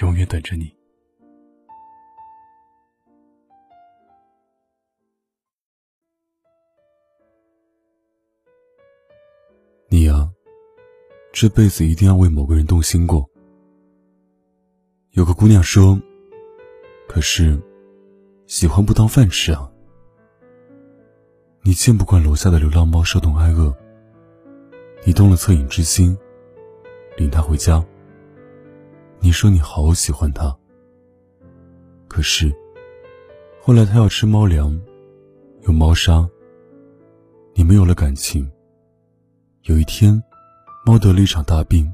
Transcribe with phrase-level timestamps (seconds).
[0.00, 0.74] 永远等着你。
[9.88, 10.32] 你呀，
[11.32, 13.28] 这辈子一定要为某个人动心过。
[15.10, 16.00] 有个姑娘说
[17.06, 17.60] ：“可是，
[18.46, 19.70] 喜欢不当饭吃啊。”
[21.62, 23.76] 你见不惯楼下的流浪猫受冻挨饿，
[25.04, 26.16] 你动了恻隐之心，
[27.18, 27.84] 领它回家。
[29.24, 30.52] 你说你好喜欢它，
[32.08, 32.52] 可是
[33.62, 34.76] 后来它要吃猫粮，
[35.60, 36.28] 有猫砂，
[37.54, 38.50] 你们有了感情。
[39.62, 40.20] 有一天，
[40.84, 41.88] 猫得了一场大病，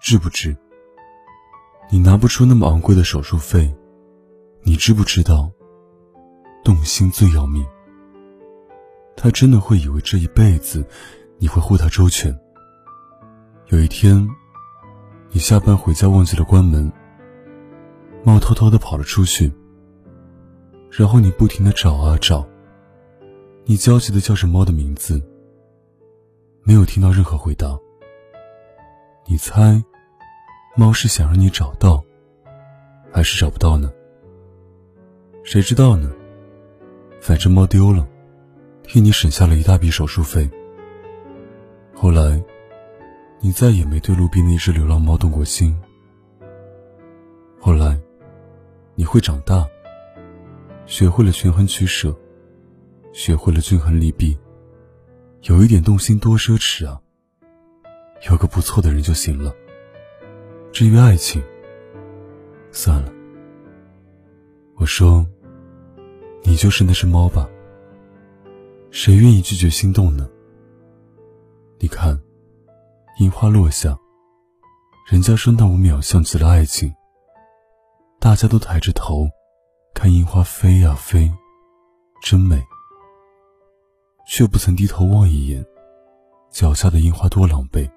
[0.00, 0.56] 治不治？
[1.90, 3.70] 你拿不出那么昂贵的手术费，
[4.62, 5.50] 你知不知道？
[6.64, 7.62] 动心最要命。
[9.14, 10.82] 他真的会以为这一辈子
[11.36, 12.34] 你会护他周全。
[13.66, 14.26] 有一天。
[15.36, 16.90] 你下班回家忘记了关门，
[18.24, 19.52] 猫偷偷的跑了出去。
[20.90, 22.42] 然后你不停的找啊找，
[23.66, 25.22] 你焦急的叫着猫的名字，
[26.62, 27.78] 没有听到任何回答。
[29.26, 29.84] 你猜，
[30.74, 32.02] 猫是想让你找到，
[33.12, 33.92] 还是找不到呢？
[35.44, 36.10] 谁知道呢？
[37.20, 38.08] 反正猫丢了，
[38.84, 40.50] 替你省下了一大笔手术费。
[41.94, 42.42] 后来。
[43.40, 45.76] 你再也没对路边的一只流浪猫动过心。
[47.60, 47.98] 后来，
[48.94, 49.66] 你会长大，
[50.86, 52.16] 学会了权衡取舍，
[53.12, 54.36] 学会了均衡利弊。
[55.42, 57.00] 有一点动心多奢侈啊！
[58.28, 59.54] 有个不错的人就行了。
[60.72, 61.42] 至于爱情，
[62.72, 63.12] 算了。
[64.76, 65.24] 我说，
[66.42, 67.48] 你就是那只猫吧？
[68.90, 70.28] 谁愿意拒绝心动呢？
[71.78, 72.20] 你看。
[73.18, 73.98] 樱花落下，
[75.10, 76.94] 人家说那五秒像极了爱情。
[78.20, 79.26] 大家都抬着头，
[79.94, 81.32] 看樱花飞呀飞，
[82.22, 82.62] 真美。
[84.28, 85.64] 却不曾低头望一眼，
[86.50, 87.90] 脚下的樱花多狼狈。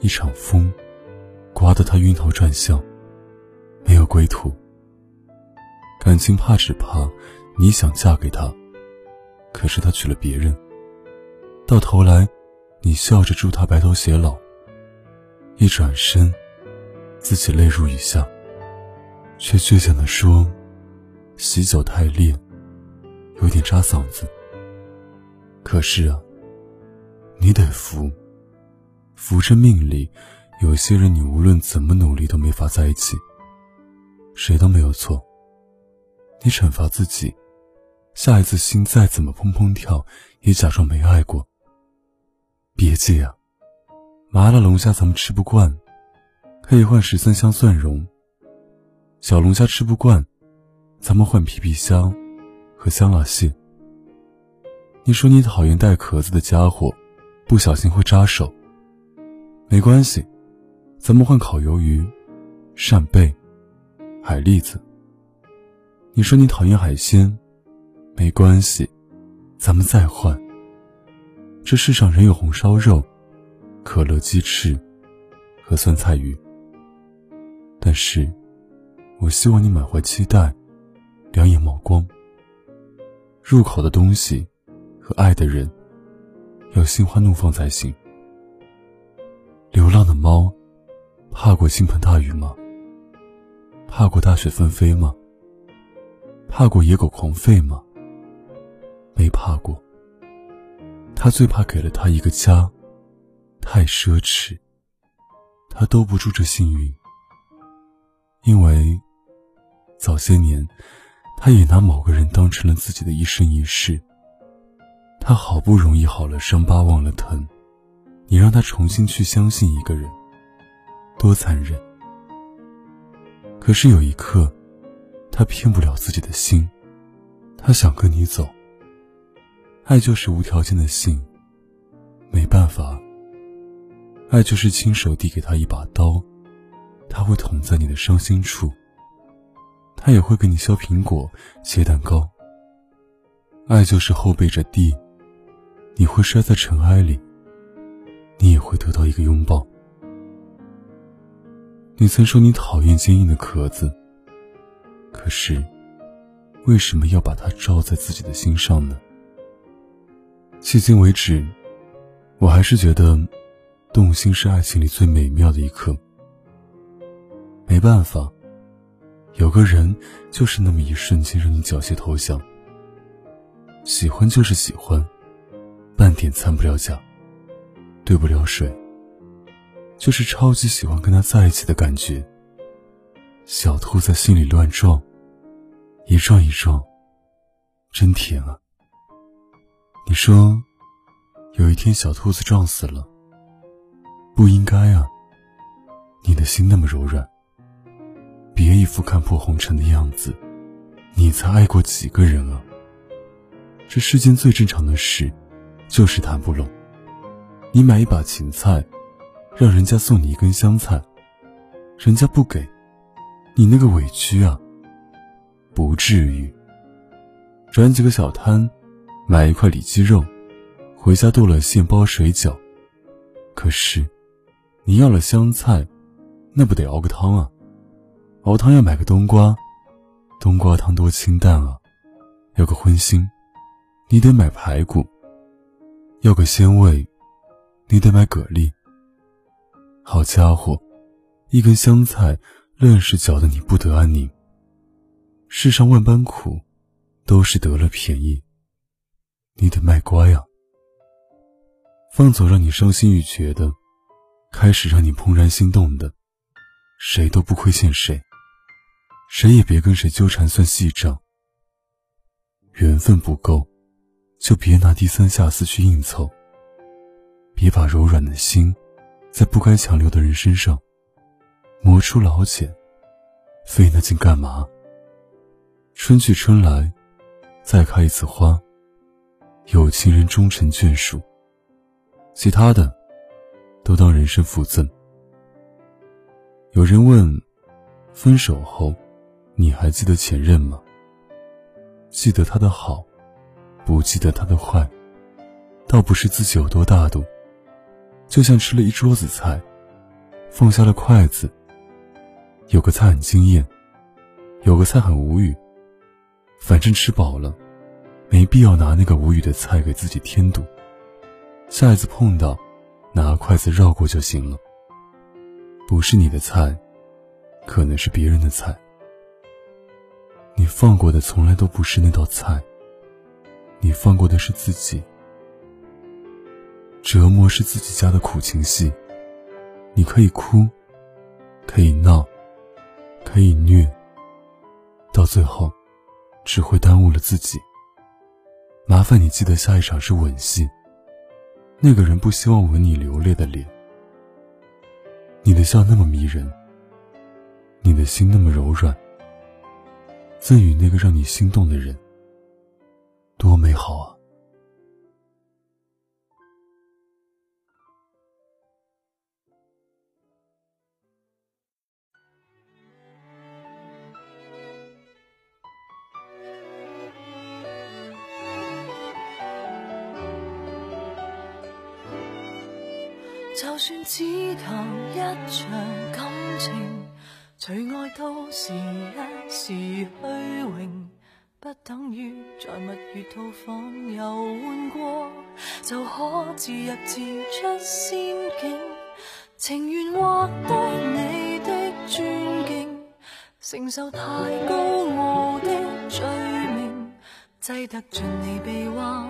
[0.00, 0.72] 一场风，
[1.52, 2.82] 刮得他晕头转向，
[3.84, 4.52] 没有归途。
[6.00, 7.08] 感情怕只怕
[7.56, 8.52] 你想嫁给他，
[9.52, 10.52] 可是他娶了别人，
[11.64, 12.28] 到头来。
[12.86, 14.36] 你笑着祝他白头偕老，
[15.56, 16.30] 一转身，
[17.18, 18.28] 自己泪如雨下，
[19.38, 20.46] 却倔强地说
[21.38, 22.38] ：“喜酒太烈，
[23.40, 24.30] 有点扎嗓子。”
[25.64, 26.20] 可是啊，
[27.38, 28.12] 你得服，
[29.14, 30.10] 服着命里，
[30.60, 33.16] 有些人你无论怎么努力都没法在一起。
[34.34, 35.24] 谁都没有错，
[36.42, 37.34] 你惩罚自己，
[38.12, 40.04] 下一次心再怎么砰砰跳，
[40.40, 41.48] 也假装没爱过。
[42.76, 43.32] 别介啊，
[44.30, 45.72] 麻辣龙虾咱们吃不惯，
[46.60, 48.04] 可以换十三香蒜蓉。
[49.20, 50.26] 小龙虾吃不惯，
[50.98, 52.12] 咱们换皮皮虾
[52.76, 53.54] 和香辣蟹。
[55.04, 56.92] 你说你讨厌带壳子的家伙，
[57.46, 58.52] 不小心会扎手。
[59.68, 60.26] 没关系，
[60.98, 62.04] 咱们换烤鱿鱼、
[62.74, 63.32] 扇贝、
[64.20, 64.82] 海蛎子。
[66.12, 67.38] 你说你讨厌海鲜，
[68.16, 68.90] 没关系，
[69.58, 70.43] 咱们再换。
[71.64, 73.02] 这世上仍有红烧肉、
[73.82, 74.78] 可乐鸡翅
[75.64, 76.36] 和酸菜鱼，
[77.80, 78.30] 但是，
[79.18, 80.54] 我希望你满怀期待，
[81.32, 82.06] 两眼冒光。
[83.42, 84.46] 入口的东西
[85.00, 85.68] 和爱的人，
[86.74, 87.92] 要心花怒放才行。
[89.72, 90.52] 流浪的猫，
[91.30, 92.54] 怕过倾盆大雨吗？
[93.88, 95.14] 怕过大雪纷飞吗？
[96.46, 97.82] 怕过野狗狂吠吗？
[99.16, 99.82] 没怕过。
[101.24, 102.70] 他最怕给了他一个家，
[103.62, 104.58] 太奢侈。
[105.70, 106.94] 他兜不住这幸运，
[108.42, 109.00] 因为
[109.98, 110.68] 早些年，
[111.38, 113.98] 他也拿某个人当成了自己的一生一世。
[115.18, 117.48] 他好不容易好了伤疤忘了疼，
[118.26, 120.10] 你让他重新去相信一个人，
[121.18, 121.80] 多残忍。
[123.58, 124.54] 可是有一刻，
[125.32, 126.68] 他骗不了自己的心，
[127.56, 128.46] 他想跟你走。
[129.86, 131.22] 爱就是无条件的信，
[132.30, 132.98] 没办法。
[134.30, 136.22] 爱就是亲手递给他一把刀，
[137.06, 138.72] 他会捅在你的伤心处。
[139.94, 141.30] 他也会给你削苹果、
[141.62, 142.26] 切蛋糕。
[143.68, 144.96] 爱就是后背着地，
[145.96, 147.20] 你会摔在尘埃里，
[148.38, 149.66] 你也会得到一个拥抱。
[151.96, 153.94] 你曾说你讨厌坚硬的壳子，
[155.12, 155.62] 可是，
[156.64, 158.98] 为什么要把它罩在自己的心上呢？
[160.64, 161.46] 迄今为止，
[162.38, 163.18] 我还是觉得，
[163.92, 165.94] 动心是爱情里最美妙的一刻。
[167.66, 168.32] 没办法。
[169.34, 169.94] 有个人
[170.30, 172.40] 就是那么一瞬间让你缴械投降。
[173.84, 175.06] 喜欢就是喜欢，
[175.98, 176.98] 半点掺不了假，
[178.02, 178.74] 兑不了水，
[179.98, 182.26] 就是超级喜欢跟他在一起的感觉。
[183.44, 185.00] 小兔在心里乱撞，
[186.06, 186.82] 一撞一撞，
[187.92, 188.58] 真甜啊！
[190.06, 190.62] 你说，
[191.54, 193.08] 有一天小兔子撞死了，
[194.36, 195.08] 不应该啊。
[196.22, 197.26] 你的心那么柔软。
[198.54, 200.36] 别一副看破红尘的样子，
[201.14, 202.62] 你才爱过几个人啊？
[203.88, 205.32] 这世间最正常的事，
[205.88, 206.68] 就是谈不拢。
[207.72, 208.84] 你买一把芹菜，
[209.56, 211.02] 让人家送你一根香菜，
[211.98, 212.68] 人家不给，
[213.56, 214.60] 你那个委屈啊！
[215.74, 216.54] 不至于。
[217.72, 218.70] 转几个小摊，
[219.26, 220.22] 买一块里脊肉，
[220.96, 222.54] 回家剁了馅包水饺。
[223.54, 224.06] 可是，
[224.84, 225.86] 你要了香菜，
[226.52, 227.50] 那不得熬个汤啊？
[228.42, 229.56] 熬汤要买个冬瓜，
[230.40, 231.78] 冬瓜汤多清淡啊！
[232.56, 233.26] 要个荤腥，
[234.10, 235.02] 你得买排骨；
[236.20, 237.08] 要个鲜味，
[237.88, 238.70] 你得买蛤蜊。
[240.02, 240.78] 好家伙，
[241.48, 242.38] 一根香菜，
[242.76, 244.28] 愣是搅得你不得安宁。
[245.48, 246.60] 世上万般苦，
[247.24, 248.42] 都是得了便宜，
[249.56, 250.42] 你得卖乖啊！
[252.12, 253.70] 放走让你伤心欲绝的，
[254.52, 256.12] 开始让你怦然心动的，
[256.98, 258.20] 谁都不亏欠谁。
[259.30, 261.18] 谁也别跟谁纠缠算细账。
[262.74, 263.66] 缘分不够，
[264.40, 266.30] 就别拿低三下四去硬凑。
[267.54, 268.74] 别把柔软的心，
[269.30, 270.76] 在不该强留的人身上
[271.82, 272.74] 磨出老茧，
[273.66, 274.66] 费那劲干嘛？
[275.94, 276.92] 春去春来，
[277.62, 278.60] 再开一次花，
[279.66, 281.20] 有情人终成眷属。
[282.34, 282.94] 其他的，
[283.82, 284.88] 都当人生附赠。
[286.72, 287.40] 有人问，
[288.12, 288.94] 分手后。
[289.56, 290.82] 你还记得前任吗？
[292.10, 293.04] 记得他的好，
[293.84, 294.90] 不记得他的坏，
[295.86, 297.24] 倒不是自己有多大度，
[298.26, 299.62] 就像吃了一桌子菜，
[300.50, 301.48] 放下了筷子。
[302.66, 303.64] 有个菜很惊艳，
[304.64, 305.56] 有个菜很无语。
[306.58, 307.56] 反正吃饱了，
[308.28, 310.62] 没必要拿那个无语的菜给自己添堵。
[311.68, 312.58] 下一次碰到，
[313.12, 314.56] 拿筷子绕过就行了。
[315.88, 316.76] 不是你的菜，
[317.66, 318.76] 可能是别人的菜。
[320.56, 322.62] 你放过的从来都不是那道菜，
[323.80, 325.02] 你放过的是自己。
[327.02, 328.92] 折磨是自己家的苦情戏，
[329.92, 330.66] 你可以哭，
[331.66, 332.26] 可以闹，
[333.24, 333.86] 可以虐，
[335.12, 335.70] 到最后，
[336.44, 337.58] 只会耽误了自己。
[338.86, 340.68] 麻烦你记得下一场是吻戏，
[341.80, 343.66] 那个人不希望吻你流泪的脸。
[345.42, 346.52] 你的笑那么迷人，
[347.80, 348.94] 你的心那么柔软。
[350.38, 351.98] 赠予那个让你心动的人，
[353.38, 354.14] 多美好啊！
[373.86, 375.70] 算只谈一场
[376.10, 376.26] 感
[376.58, 376.72] 情。
[377.58, 380.08] 除爱都是一时虚
[380.62, 381.10] 荣，
[381.60, 385.30] 不等于在蜜月套房游玩过
[385.82, 388.80] 就可自入自出仙境。
[389.58, 393.04] 情愿获得你的尊敬，
[393.60, 394.18] 承受太
[394.66, 394.74] 高
[395.18, 395.68] 傲的
[396.08, 396.24] 罪
[396.74, 397.12] 名，
[397.60, 399.28] 挤得进你臂弯，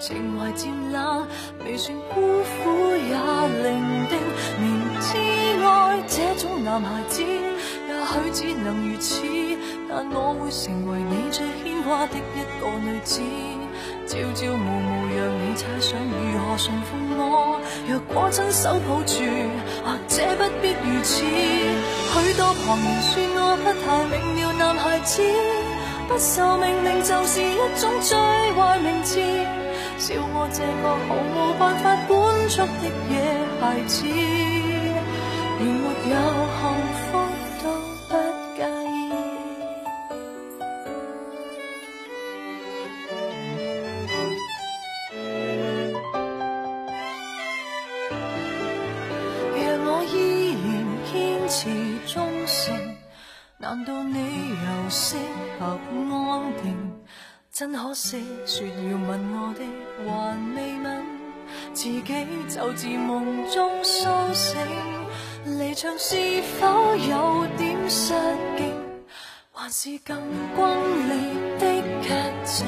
[0.00, 1.26] 情怀渐冷，
[1.62, 3.14] 未算孤苦也
[3.62, 4.16] 伶仃。
[4.58, 5.08] 明知
[5.62, 7.22] 爱这种男孩子。
[7.22, 9.20] 也许只能如此，
[9.88, 13.20] 但我会成为你最牵挂的一个女子，
[14.06, 17.60] 朝朝暮暮让你猜想如何驯服我。
[17.86, 19.22] 若果亲手抱住，
[19.84, 21.20] 或者不必如此。
[21.20, 25.22] 许多旁人说我不太明了，男孩子
[26.08, 28.16] 不受命令就是一种最
[28.54, 29.20] 坏名字，
[30.00, 32.16] 笑我这个毫无办法管
[32.48, 33.14] 束的野
[33.60, 36.16] 孩子，连没有
[36.56, 36.58] 幸
[36.96, 37.06] 福
[37.60, 37.64] 都
[38.08, 38.10] 不
[38.56, 38.96] 介意。
[49.52, 50.16] 若我依
[50.64, 50.64] 然
[51.12, 51.12] 坚
[51.46, 51.58] 持
[52.06, 52.16] 忠
[52.46, 52.72] 诚，
[53.58, 54.16] 难道你
[54.48, 55.18] 又适
[55.58, 56.00] 合安
[56.62, 56.64] 定？
[57.60, 59.60] 真可惜，说要吻我的
[60.06, 60.08] 还
[60.56, 61.04] 未吻，
[61.74, 62.02] 自己
[62.48, 64.58] 就自梦中苏醒。
[65.58, 66.16] 离场是
[66.58, 68.14] 否有点失
[68.56, 68.72] 敬，
[69.52, 70.16] 还是更
[70.56, 70.66] 轰
[71.06, 71.14] 烈
[71.58, 72.08] 的劇
[72.46, 72.64] 情？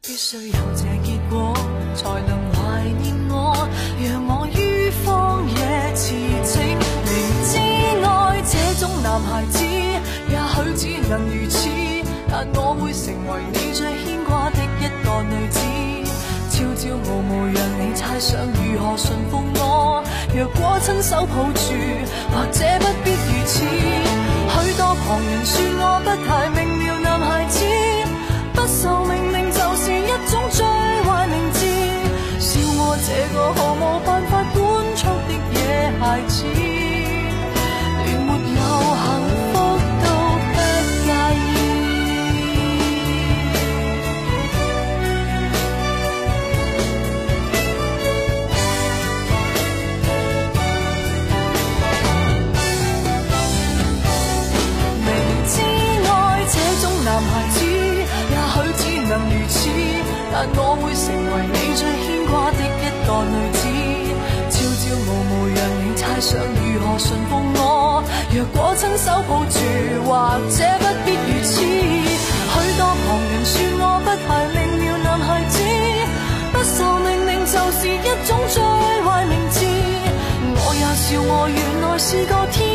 [0.00, 1.52] 必須有這結果，
[1.96, 3.68] 才能懷念我，
[4.00, 5.56] 讓我於荒野
[5.96, 6.54] 馳騁。
[7.02, 7.58] 明知
[8.06, 9.64] 愛這種男孩子，
[10.30, 11.68] 也許只能如此，
[12.30, 15.60] 但我会成为你最牵挂的一个女子。
[16.50, 20.02] 朝朝暮暮让你猜想如何驯服我，
[20.34, 21.74] 若果亲手抱住，
[22.32, 23.60] 或者不必如此。
[24.66, 26.48] 许多旁人说我不太
[68.96, 69.58] 手抱住，
[70.04, 70.10] 或
[70.50, 71.60] 者不必如此。
[71.60, 75.54] 许多旁人说我不太明了，男孩子
[76.52, 78.56] 不受命令就是一种最
[79.02, 79.56] 坏名字。
[80.58, 82.65] 我也笑我原来是个天。